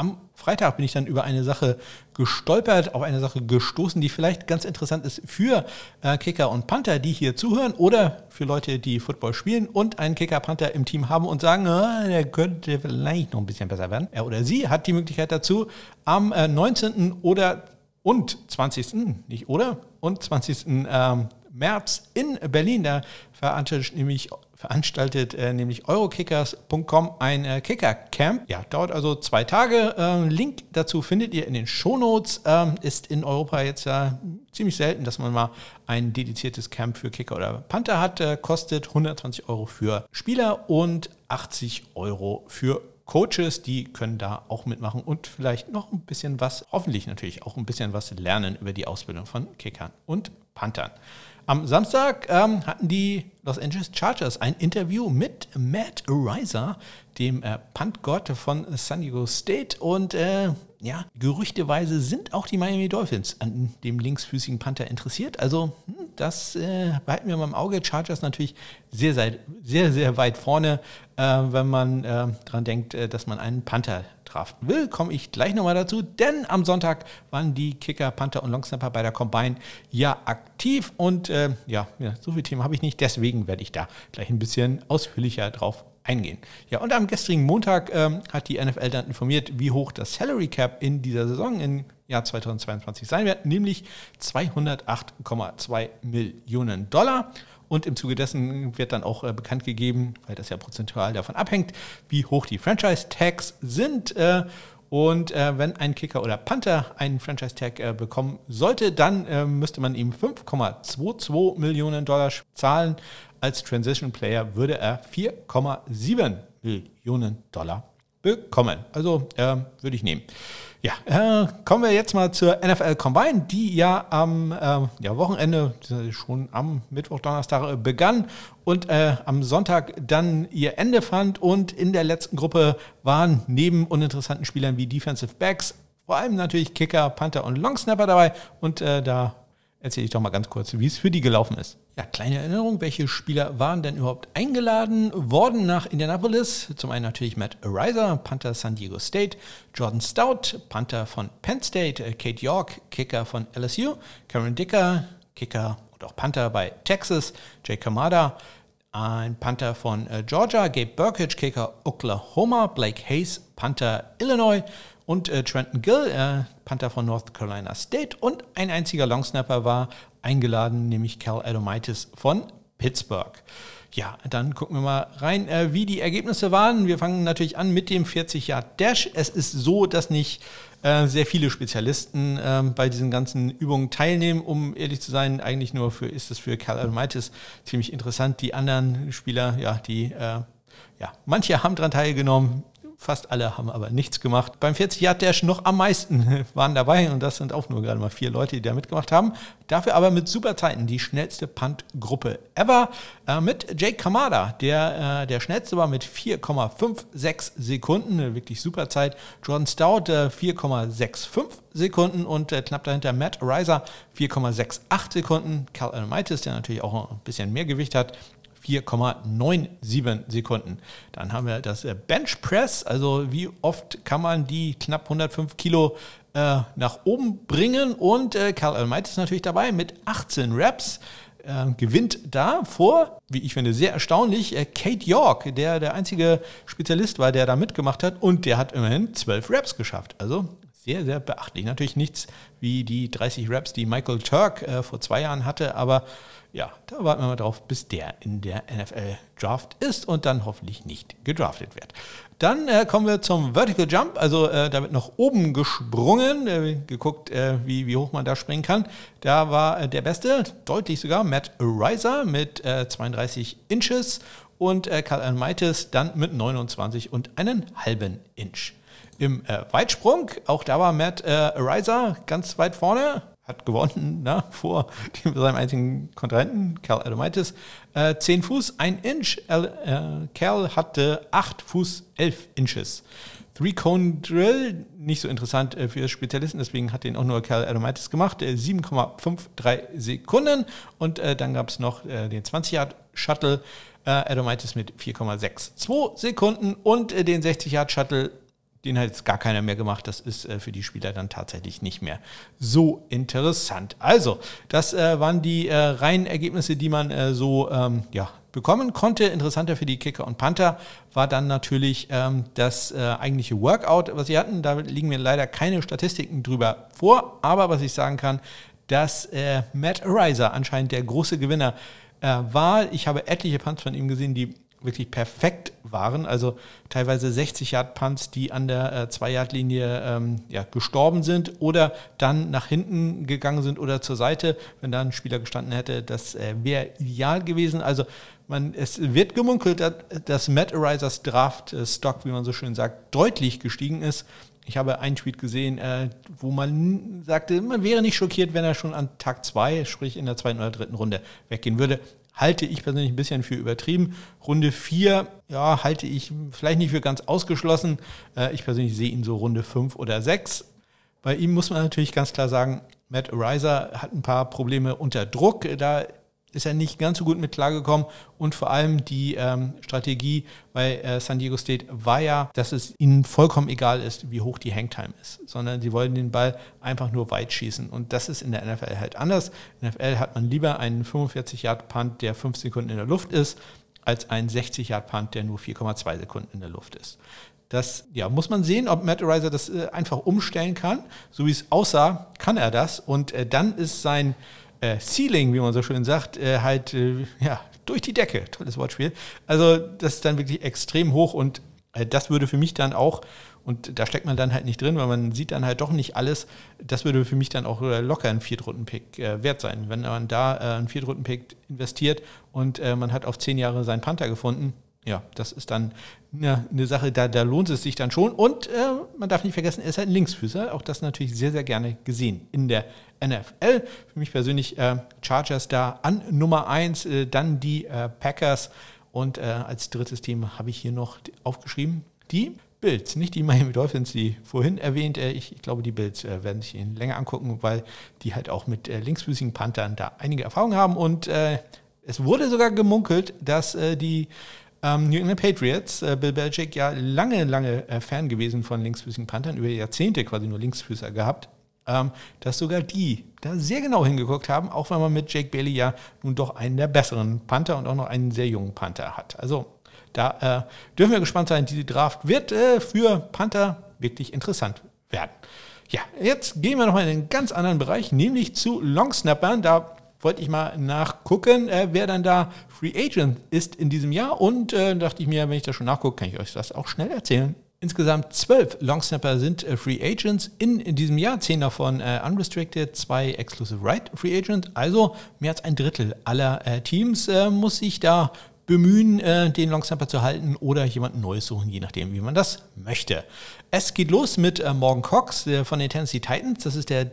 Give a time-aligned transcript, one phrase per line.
[0.00, 1.78] Am Freitag bin ich dann über eine Sache
[2.14, 5.66] gestolpert, auf eine Sache gestoßen, die vielleicht ganz interessant ist für
[6.00, 10.14] äh, Kicker und Panther, die hier zuhören oder für Leute, die Football spielen und einen
[10.14, 14.08] Kicker-Panther im Team haben und sagen, ah, der könnte vielleicht noch ein bisschen besser werden.
[14.10, 15.66] Er oder sie hat die Möglichkeit dazu,
[16.06, 17.18] am äh, 19.
[17.20, 17.64] oder
[18.02, 18.94] und 20.
[19.28, 20.64] nicht oder und 20.
[20.66, 22.84] Ähm, März in Berlin.
[22.84, 23.02] Da
[23.32, 24.30] veranstaltet nämlich,
[24.60, 28.48] veranstaltet, äh, nämlich eurokickers.com ein äh, Kicker-Camp.
[28.48, 29.94] Ja, dauert also zwei Tage.
[29.96, 32.42] Ähm, Link dazu findet ihr in den Shownotes.
[32.44, 34.18] Ähm, ist in Europa jetzt ja
[34.52, 35.50] ziemlich selten, dass man mal
[35.86, 38.20] ein dediziertes Camp für Kicker oder Panther hat.
[38.20, 44.66] Äh, kostet 120 Euro für Spieler und 80 Euro für Coaches, die können da auch
[44.66, 48.72] mitmachen und vielleicht noch ein bisschen was, hoffentlich natürlich auch ein bisschen was lernen über
[48.72, 50.92] die Ausbildung von Kickern und Panthern.
[51.50, 56.76] Am Samstag ähm, hatten die Los Angeles Chargers ein Interview mit Matt Ariza,
[57.18, 59.80] dem äh, Puntgott von San Diego State.
[59.80, 65.40] Und äh, ja, gerüchteweise sind auch die Miami Dolphins an dem linksfüßigen Panther interessiert.
[65.40, 67.80] Also hm, das äh, behalten wir mal im Auge.
[67.84, 68.54] Chargers natürlich
[68.92, 70.78] sehr, sehr, sehr, sehr weit vorne,
[71.16, 75.32] äh, wenn man äh, daran denkt, äh, dass man einen Panther draften will, komme ich
[75.32, 79.56] gleich nochmal dazu, denn am Sonntag waren die Kicker, Panther und Longsnapper bei der Combine
[79.90, 81.88] ja aktiv und äh, ja,
[82.20, 85.84] so viele Themen habe ich nicht, deswegen werde ich da gleich ein bisschen ausführlicher drauf
[86.02, 86.38] eingehen.
[86.70, 90.48] Ja, und am gestrigen Montag ähm, hat die NFL dann informiert, wie hoch das Salary
[90.48, 93.84] Cap in dieser Saison im Jahr 2022 sein wird, nämlich
[94.20, 97.32] 208,2 Millionen Dollar.
[97.70, 101.36] Und im Zuge dessen wird dann auch äh, bekannt gegeben, weil das ja prozentual davon
[101.36, 101.72] abhängt,
[102.08, 104.16] wie hoch die Franchise-Tags sind.
[104.16, 104.42] Äh,
[104.88, 109.80] und äh, wenn ein Kicker oder Panther einen Franchise-Tag äh, bekommen sollte, dann äh, müsste
[109.80, 112.96] man ihm 5,22 Millionen Dollar zahlen.
[113.40, 117.84] Als Transition Player würde er 4,7 Millionen Dollar
[118.20, 118.80] bekommen.
[118.90, 120.22] Also äh, würde ich nehmen.
[120.82, 124.56] Ja, äh, kommen wir jetzt mal zur NFL Combine, die ja am äh,
[125.00, 125.74] ja, Wochenende,
[126.10, 128.26] schon am Mittwoch, Donnerstag äh, begann
[128.64, 131.42] und äh, am Sonntag dann ihr Ende fand.
[131.42, 135.74] Und in der letzten Gruppe waren neben uninteressanten Spielern wie Defensive Backs
[136.10, 138.32] vor allem natürlich Kicker, Panther und Longsnapper dabei.
[138.60, 139.36] Und äh, da
[139.78, 141.78] erzähle ich doch mal ganz kurz, wie es für die gelaufen ist.
[142.00, 146.72] Ja, kleine Erinnerung, welche Spieler waren denn überhaupt eingeladen worden nach Indianapolis?
[146.76, 149.36] Zum einen natürlich Matt Ariza, Panther San Diego State,
[149.74, 153.96] Jordan Stout, Panther von Penn State, äh, Kate York, Kicker von LSU,
[154.28, 155.04] Karen Dicker,
[155.36, 157.34] Kicker und auch Panther bei Texas,
[157.66, 158.38] Jake Kamada,
[158.92, 164.62] ein Panther von äh, Georgia, Gabe Burkage, Kicker Oklahoma, Blake Hayes, Panther Illinois
[165.10, 169.88] und äh, Trenton Gill, äh, Panther von North Carolina State und ein einziger Longsnapper war
[170.22, 172.44] eingeladen, nämlich Cal Adomaitis von
[172.78, 173.32] Pittsburgh.
[173.92, 176.86] Ja, dann gucken wir mal rein, äh, wie die Ergebnisse waren.
[176.86, 179.10] Wir fangen natürlich an mit dem 40 Yard Dash.
[179.12, 180.44] Es ist so, dass nicht
[180.84, 184.40] äh, sehr viele Spezialisten äh, bei diesen ganzen Übungen teilnehmen.
[184.40, 187.32] Um ehrlich zu sein, eigentlich nur für ist es für Cal Adomaitis
[187.64, 188.40] ziemlich interessant.
[188.42, 190.42] Die anderen Spieler, ja, die äh,
[191.00, 192.62] ja, manche haben daran teilgenommen,
[193.02, 194.60] Fast alle haben aber nichts gemacht.
[194.60, 197.98] Beim 40 Yard Dash noch am meisten waren dabei und das sind auch nur gerade
[197.98, 199.32] mal vier Leute, die da mitgemacht haben.
[199.68, 202.90] Dafür aber mit super Zeiten die schnellste Punt-Gruppe ever
[203.26, 208.90] äh, mit Jake Kamada, der äh, der schnellste war mit 4,56 Sekunden, eine wirklich super
[208.90, 209.16] Zeit.
[209.42, 213.82] Jordan Stout äh, 4,65 Sekunden und äh, knapp dahinter Matt Riser
[214.18, 215.64] 4,68 Sekunden.
[215.72, 218.12] Cal Almightis, der natürlich auch ein bisschen mehr Gewicht hat,
[218.64, 220.78] 4,97 Sekunden.
[221.12, 225.56] Dann haben wir das äh, Bench Press, also wie oft kann man die knapp 105
[225.56, 225.96] Kilo
[226.34, 231.00] äh, nach oben bringen und äh, Karl Almeit ist natürlich dabei mit 18 Reps.
[231.42, 236.40] Äh, gewinnt da vor, wie ich finde, sehr erstaunlich, äh, Kate York, der der einzige
[236.66, 240.14] Spezialist war, der da mitgemacht hat und der hat immerhin 12 Reps geschafft.
[240.18, 240.48] Also
[240.84, 241.64] sehr, sehr beachtlich.
[241.64, 242.26] Natürlich nichts
[242.60, 246.04] wie die 30 Reps, die Michael Turk äh, vor zwei Jahren hatte, aber
[246.52, 250.44] ja, da warten wir mal drauf, bis der in der NFL Draft ist und dann
[250.44, 251.92] hoffentlich nicht gedraftet wird.
[252.40, 256.76] Dann äh, kommen wir zum Vertical Jump, also äh, da wird nach oben gesprungen, äh,
[256.86, 258.86] geguckt, äh, wie, wie hoch man da springen kann.
[259.20, 264.20] Da war äh, der Beste, deutlich sogar, Matt Riser mit 32 äh, Inches
[264.58, 268.72] und äh, Karl Almaitis dann mit 29 und einen halben Inch.
[269.18, 274.86] Im Weitsprung, auch da war Matt Riser ganz weit vorne, hat gewonnen na, vor
[275.24, 277.54] dem, seinem einzigen Kontrahenten, Cal Adomaitis.
[277.94, 279.38] Äh, 10 Fuß, 1 Inch.
[279.48, 283.02] Äh, Cal hatte 8 Fuß, 11 Inches.
[283.54, 288.08] Three-Cone Drill, nicht so interessant äh, für Spezialisten, deswegen hat den auch nur Cal Adomaitis
[288.08, 288.40] gemacht.
[288.40, 290.64] Äh, 7,53 Sekunden.
[290.98, 293.60] Und äh, dann gab es noch äh, den 20-Yard-Shuttle.
[294.06, 298.30] Äh, Adomaitis mit 4,62 Sekunden und äh, den 60-Yard-Shuttle
[298.84, 300.06] den hat jetzt gar keiner mehr gemacht.
[300.06, 302.18] Das ist äh, für die Spieler dann tatsächlich nicht mehr
[302.58, 303.96] so interessant.
[303.98, 308.92] Also, das äh, waren die äh, reinen Ergebnisse, die man äh, so ähm, ja, bekommen
[308.92, 309.24] konnte.
[309.24, 310.78] Interessanter für die Kicker und Panther
[311.12, 314.62] war dann natürlich ähm, das äh, eigentliche Workout, was sie hatten.
[314.62, 317.38] Da liegen mir leider keine Statistiken drüber vor.
[317.42, 318.40] Aber was ich sagen kann,
[318.86, 321.74] dass äh, Matt Ariza anscheinend der große Gewinner
[322.22, 322.92] war.
[322.92, 326.26] Ich habe etliche Punts von ihm gesehen, die wirklich perfekt waren.
[326.26, 326.58] Also
[326.88, 331.52] teilweise 60 Yard Punts, die an der äh, 2 Yard Linie ähm, ja, gestorben sind
[331.60, 334.56] oder dann nach hinten gegangen sind oder zur Seite.
[334.80, 337.82] Wenn da ein Spieler gestanden hätte, das äh, wäre ideal gewesen.
[337.82, 338.04] Also
[338.48, 339.82] man, es wird gemunkelt,
[340.24, 344.26] dass Matt Arisers Draft äh, Stock, wie man so schön sagt, deutlich gestiegen ist.
[344.66, 348.74] Ich habe einen Tweet gesehen, äh, wo man sagte, man wäre nicht schockiert, wenn er
[348.74, 352.00] schon an Tag 2, sprich in der zweiten oder dritten Runde, weggehen würde
[352.40, 354.16] halte ich persönlich ein bisschen für übertrieben.
[354.46, 357.98] Runde 4, ja, halte ich vielleicht nicht für ganz ausgeschlossen.
[358.36, 360.64] Äh, ich persönlich sehe ihn so Runde 5 oder 6.
[361.22, 362.80] Bei ihm muss man natürlich ganz klar sagen,
[363.10, 365.66] Matt Ariza hat ein paar Probleme unter Druck.
[365.76, 366.06] Da
[366.52, 368.06] ist er nicht ganz so gut mit klargekommen.
[368.38, 372.94] Und vor allem die ähm, Strategie bei äh, San Diego State war ja, dass es
[372.98, 377.12] ihnen vollkommen egal ist, wie hoch die Hangtime ist, sondern sie wollen den Ball einfach
[377.12, 377.88] nur weit schießen.
[377.90, 379.50] Und das ist in der NFL halt anders.
[379.80, 383.58] In der NFL hat man lieber einen 45-Yard-Punt, der 5 Sekunden in der Luft ist,
[384.04, 387.18] als einen 60-Yard-Punt, der nur 4,2 Sekunden in der Luft ist.
[387.68, 391.04] Das ja, muss man sehen, ob Matt Ariza das äh, einfach umstellen kann.
[391.30, 392.98] So wie es aussah, kann er das.
[392.98, 394.34] Und äh, dann ist sein
[394.80, 398.44] äh, Ceiling, wie man so schön sagt, äh, halt äh, ja, durch die Decke.
[398.50, 399.12] Tolles Wortspiel.
[399.46, 401.60] Also das ist dann wirklich extrem hoch und
[401.92, 403.20] äh, das würde für mich dann auch,
[403.64, 406.16] und da steckt man dann halt nicht drin, weil man sieht dann halt doch nicht
[406.16, 406.46] alles,
[406.82, 409.84] das würde für mich dann auch äh, locker ein Viertrunden-Pick äh, wert sein.
[409.88, 412.22] Wenn man da einen Viertrunden-Pick investiert
[412.52, 414.72] und man hat auf zehn Jahre seinen Panther gefunden,
[415.04, 415.92] ja, das ist dann
[416.32, 418.32] eine, eine Sache, da, da, lohnt es sich dann schon.
[418.32, 418.70] Und äh,
[419.18, 420.74] man darf nicht vergessen, er ist halt ein Linksfüßer.
[420.74, 422.84] Auch das natürlich sehr, sehr gerne gesehen in der
[423.24, 423.82] NFL.
[424.12, 428.70] Für mich persönlich äh, Chargers da an Nummer 1, äh, dann die äh, Packers
[429.12, 433.72] und äh, als drittes Team habe ich hier noch aufgeschrieben die Bills, nicht die Miami
[433.72, 435.18] Dolphins, die vorhin erwähnt.
[435.18, 437.82] Äh, ich, ich, glaube, die Bills werden sich ihn länger angucken, weil
[438.22, 441.28] die halt auch mit linksfüßigen Panthern da einige Erfahrungen haben und
[442.06, 444.28] Es wurde sogar gemunkelt, dass die
[444.82, 449.56] New England Patriots, äh, Bill Belichick ja lange, lange äh, Fan gewesen von linksfüßigen Panthern,
[449.56, 451.48] über Jahrzehnte quasi nur Linksfüßer gehabt,
[451.86, 455.72] ähm, dass sogar die da sehr genau hingeguckt haben, auch wenn man mit Jake Bailey
[455.72, 459.38] ja nun doch einen der besseren Panther und auch noch einen sehr jungen Panther hat.
[459.38, 459.66] Also
[460.12, 461.66] da äh, dürfen wir gespannt sein.
[461.66, 465.30] Diese Draft wird äh, für Panther wirklich interessant werden.
[465.88, 469.60] Ja, jetzt gehen wir nochmal in einen ganz anderen Bereich, nämlich zu Longsnappern.
[469.62, 474.40] Da wollte ich mal nachgucken, äh, wer dann da Free Agent ist in diesem Jahr.
[474.40, 476.88] Und äh, dachte ich mir, wenn ich das schon nachgucke, kann ich euch das auch
[476.88, 477.54] schnell erzählen.
[477.82, 482.94] Insgesamt zwölf Longsnapper sind äh, Free Agents in, in, diesem Jahr, zehn davon äh, unrestricted,
[482.94, 484.68] zwei Exclusive Right Free Agents.
[484.74, 488.32] Also mehr als ein Drittel aller äh, Teams äh, muss sich da
[488.66, 492.58] bemühen, äh, den Longsnapper zu halten oder jemanden Neues suchen, je nachdem, wie man das
[492.76, 493.24] möchte.
[493.70, 496.64] Es geht los mit äh, Morgan Cox von den Tennessee Titans.
[496.64, 497.06] Das ist der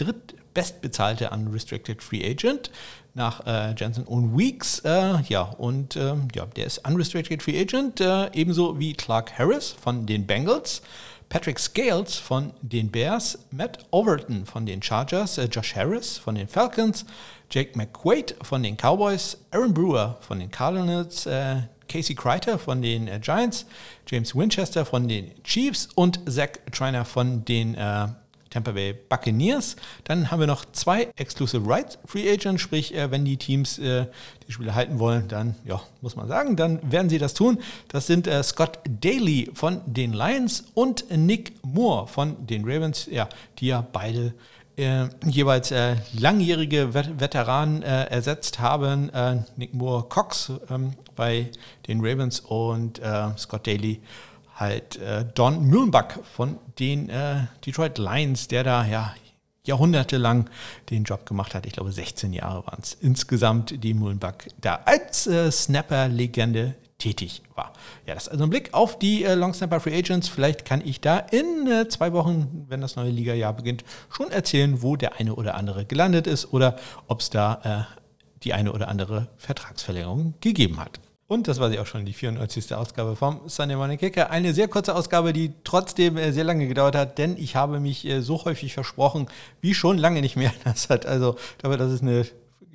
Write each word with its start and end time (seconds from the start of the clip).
drittbestbezahlte 0.58 1.30
Unrestricted 1.30 2.02
Free 2.02 2.26
Agent 2.26 2.72
nach 3.14 3.46
äh, 3.46 3.74
Jensen 3.78 4.04
und 4.06 4.38
Weeks. 4.38 4.80
Äh, 4.80 5.22
ja, 5.28 5.44
und 5.44 5.96
äh, 5.96 6.16
ja, 6.34 6.46
der 6.46 6.66
ist 6.66 6.88
Unrestricted 6.88 7.44
Free 7.44 7.60
Agent, 7.60 8.02
äh, 8.02 8.30
ebenso 8.34 8.80
wie 8.80 8.94
Clark 8.94 9.38
Harris 9.38 9.72
von 9.72 10.06
den 10.06 10.26
Bengals. 10.26 10.82
Patrick 11.30 11.60
Scales 11.60 12.16
von 12.16 12.54
den 12.62 12.90
Bears, 12.90 13.38
Matt 13.52 13.80
Overton 13.92 14.46
von 14.46 14.66
den 14.66 14.82
Chargers, 14.82 15.38
äh, 15.38 15.46
Josh 15.46 15.76
Harris 15.76 16.18
von 16.18 16.36
den 16.36 16.48
Falcons, 16.48 17.06
Jake 17.52 17.78
McQuaid 17.78 18.36
von 18.42 18.64
den 18.64 18.78
Cowboys, 18.78 19.38
Aaron 19.52 19.74
Brewer 19.74 20.18
von 20.22 20.40
den 20.40 20.50
Cardinals, 20.50 21.26
äh, 21.26 21.58
Casey 21.90 22.16
Kreiter 22.16 22.58
von 22.60 22.82
den 22.82 23.10
Giants, 23.22 23.66
James 24.08 24.36
Winchester 24.36 24.86
von 24.86 25.08
den 25.08 25.32
Chiefs 25.44 25.90
und 25.96 26.20
Zach 26.30 26.50
Triner 26.72 27.06
von 27.06 27.46
den 27.46 27.76
Tampa 28.50 28.72
Bay 28.72 28.94
Buccaneers. 28.94 29.76
Dann 30.04 30.32
haben 30.32 30.40
wir 30.40 30.48
noch 30.48 30.66
zwei 30.66 31.10
Exclusive 31.16 31.68
Rights 31.68 31.98
Free 32.06 32.32
Agents, 32.32 32.62
sprich, 32.62 32.96
äh, 32.96 33.12
wenn 33.12 33.26
die 33.26 33.38
Teams 33.38 33.80
äh, 33.80 34.06
die 34.48 34.52
Spiele 34.52 34.76
halten 34.76 35.00
wollen, 35.00 35.28
dann, 35.28 35.56
ja, 35.66 35.82
muss 36.02 36.16
man 36.16 36.28
sagen, 36.28 36.56
dann 36.56 36.80
werden 36.92 37.10
sie 37.10 37.18
das 37.18 37.34
tun. 37.34 37.60
Das 37.90 38.08
sind 38.08 38.28
äh, 38.28 38.42
Scott 38.44 38.80
Daly 38.88 39.52
von 39.54 39.82
den 39.86 40.14
Lions 40.14 40.66
und 40.74 41.06
Nick 41.10 41.54
Moore 41.64 42.08
von 42.08 42.48
den 42.48 42.64
Ravens, 42.66 43.08
ja, 43.12 43.28
die 43.60 43.68
ja 43.68 43.86
beide 43.92 44.34
äh, 44.78 45.08
jeweils 45.26 45.72
äh, 45.72 45.96
langjährige 46.14 46.94
Vet 46.94 47.20
Veteranen 47.20 47.82
äh, 47.82 48.04
ersetzt 48.06 48.60
haben. 48.60 49.12
Nick 49.56 49.74
Moore 49.74 50.04
Cox 50.08 50.52
ähm, 50.70 50.94
bei 51.16 51.50
den 51.88 52.00
Ravens 52.06 52.42
und 52.42 53.02
Scott 53.38 53.66
Daly 53.66 54.00
halt 54.58 54.98
äh, 54.98 55.26
Don 55.34 55.66
Mühlenbach 55.66 56.20
von 56.36 56.58
den 56.80 57.10
äh, 57.10 57.46
Detroit 57.66 57.98
Lions, 57.98 58.48
der 58.48 58.64
da 58.64 58.86
ja 58.86 59.14
jahrhundertelang 59.64 60.50
den 60.90 61.04
Job 61.04 61.26
gemacht 61.26 61.54
hat. 61.54 61.66
Ich 61.66 61.74
glaube, 61.74 61.92
16 61.92 62.34
Jahre 62.34 62.66
waren 62.66 62.80
es 62.82 62.94
insgesamt, 62.94 63.84
die 63.84 63.94
Mühlenbach 63.94 64.36
da 64.60 64.82
als 64.86 65.28
äh, 65.28 65.52
Snapper-Legende 65.52 66.76
tätig 66.98 67.44
war. 67.54 67.74
Ja, 68.08 68.16
das 68.16 68.24
ist 68.24 68.30
also 68.30 68.46
ein 68.46 68.50
Blick 68.50 68.74
auf 68.74 68.98
die 68.98 69.24
äh, 69.24 69.36
Long 69.36 69.54
Snapper 69.54 69.80
Free 69.80 69.96
Agents. 69.96 70.30
Vielleicht 70.30 70.66
kann 70.66 70.82
ich 70.84 71.00
da 71.00 71.20
in 71.20 71.68
äh, 71.68 71.88
zwei 71.90 72.12
Wochen, 72.14 72.66
wenn 72.70 72.82
das 72.82 72.96
neue 72.96 73.12
Liga-Jahr 73.12 73.54
beginnt, 73.54 73.84
schon 74.10 74.32
erzählen, 74.32 74.82
wo 74.82 74.96
der 74.96 75.20
eine 75.20 75.36
oder 75.36 75.56
andere 75.56 75.86
gelandet 75.86 76.26
ist 76.26 76.54
oder 76.54 76.78
ob 77.08 77.20
es 77.20 77.30
da 77.30 77.88
äh, 77.88 77.98
die 78.44 78.54
eine 78.54 78.72
oder 78.72 78.88
andere 78.88 79.28
Vertragsverlängerung 79.38 80.36
gegeben 80.42 80.80
hat. 80.80 81.00
Und 81.30 81.50
das 81.50 81.60
war 81.60 81.70
sie 81.70 81.78
auch 81.78 81.86
schon, 81.86 82.06
die 82.06 82.14
94. 82.14 82.74
Ausgabe 82.74 83.18
vom 83.18 83.42
Sunday 83.48 83.76
Morning 83.76 83.98
Kicker. 83.98 84.30
Eine 84.30 84.54
sehr 84.54 84.70
kurze 84.70 84.96
Ausgabe, 84.96 85.34
die 85.34 85.52
trotzdem 85.66 86.16
äh, 86.16 86.32
sehr 86.32 86.46
lange 86.46 86.70
gedauert 86.70 86.96
hat, 86.96 87.18
denn 87.18 87.36
ich 87.38 87.58
habe 87.58 87.82
mich 87.82 88.06
äh, 88.06 88.22
so 88.22 88.46
häufig 88.46 88.74
versprochen, 88.74 89.28
wie 89.60 89.74
schon 89.74 89.98
lange 89.98 90.22
nicht 90.22 90.38
mehr. 90.38 90.54
Das 90.64 90.90
hat 90.90 91.06
also, 91.06 91.36
aber 91.64 91.76
das 91.76 91.92
ist 91.92 92.02
eine 92.02 92.26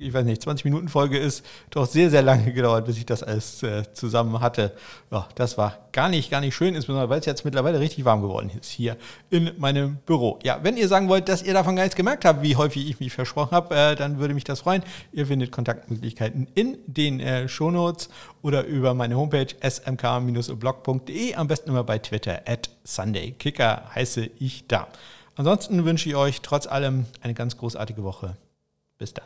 ich 0.03 0.13
weiß 0.13 0.25
nicht, 0.25 0.41
20 0.41 0.65
Minuten 0.65 0.89
Folge 0.89 1.17
ist, 1.17 1.45
doch 1.69 1.85
sehr, 1.85 2.09
sehr 2.09 2.21
lange 2.21 2.53
gedauert, 2.53 2.85
bis 2.85 2.97
ich 2.97 3.05
das 3.05 3.23
alles 3.23 3.63
äh, 3.63 3.83
zusammen 3.93 4.39
hatte. 4.41 4.73
Ja, 5.11 5.27
das 5.35 5.57
war 5.57 5.79
gar 5.91 6.09
nicht, 6.09 6.29
gar 6.29 6.41
nicht 6.41 6.55
schön, 6.55 6.75
insbesondere 6.75 7.09
weil 7.09 7.19
es 7.19 7.25
jetzt 7.25 7.45
mittlerweile 7.45 7.79
richtig 7.79 8.05
warm 8.05 8.21
geworden 8.21 8.51
ist 8.59 8.69
hier 8.69 8.97
in 9.29 9.51
meinem 9.57 9.97
Büro. 10.05 10.39
Ja, 10.43 10.59
wenn 10.63 10.77
ihr 10.77 10.87
sagen 10.87 11.09
wollt, 11.09 11.29
dass 11.29 11.43
ihr 11.43 11.53
davon 11.53 11.75
gar 11.75 11.83
nichts 11.83 11.95
gemerkt 11.95 12.25
habt, 12.25 12.41
wie 12.41 12.55
häufig 12.55 12.89
ich 12.89 12.99
mich 12.99 13.13
versprochen 13.13 13.51
habe, 13.51 13.75
äh, 13.75 13.95
dann 13.95 14.19
würde 14.19 14.33
mich 14.33 14.43
das 14.43 14.61
freuen. 14.61 14.83
Ihr 15.11 15.27
findet 15.27 15.51
Kontaktmöglichkeiten 15.51 16.47
in 16.55 16.77
den 16.87 17.19
äh, 17.19 17.47
Shownotes 17.47 18.09
oder 18.41 18.65
über 18.65 18.93
meine 18.93 19.15
Homepage 19.15 19.47
smk-blog.de, 19.61 21.35
am 21.35 21.47
besten 21.47 21.69
immer 21.69 21.83
bei 21.83 21.99
Twitter 21.99 22.41
at 22.45 22.69
SundayKicker 22.83 23.91
heiße 23.95 24.29
ich 24.39 24.67
da. 24.67 24.87
Ansonsten 25.35 25.83
wünsche 25.85 26.09
ich 26.09 26.15
euch 26.15 26.41
trotz 26.41 26.67
allem 26.67 27.05
eine 27.21 27.33
ganz 27.33 27.57
großartige 27.57 28.03
Woche. 28.03 28.37
Bis 28.97 29.13
dann. 29.13 29.25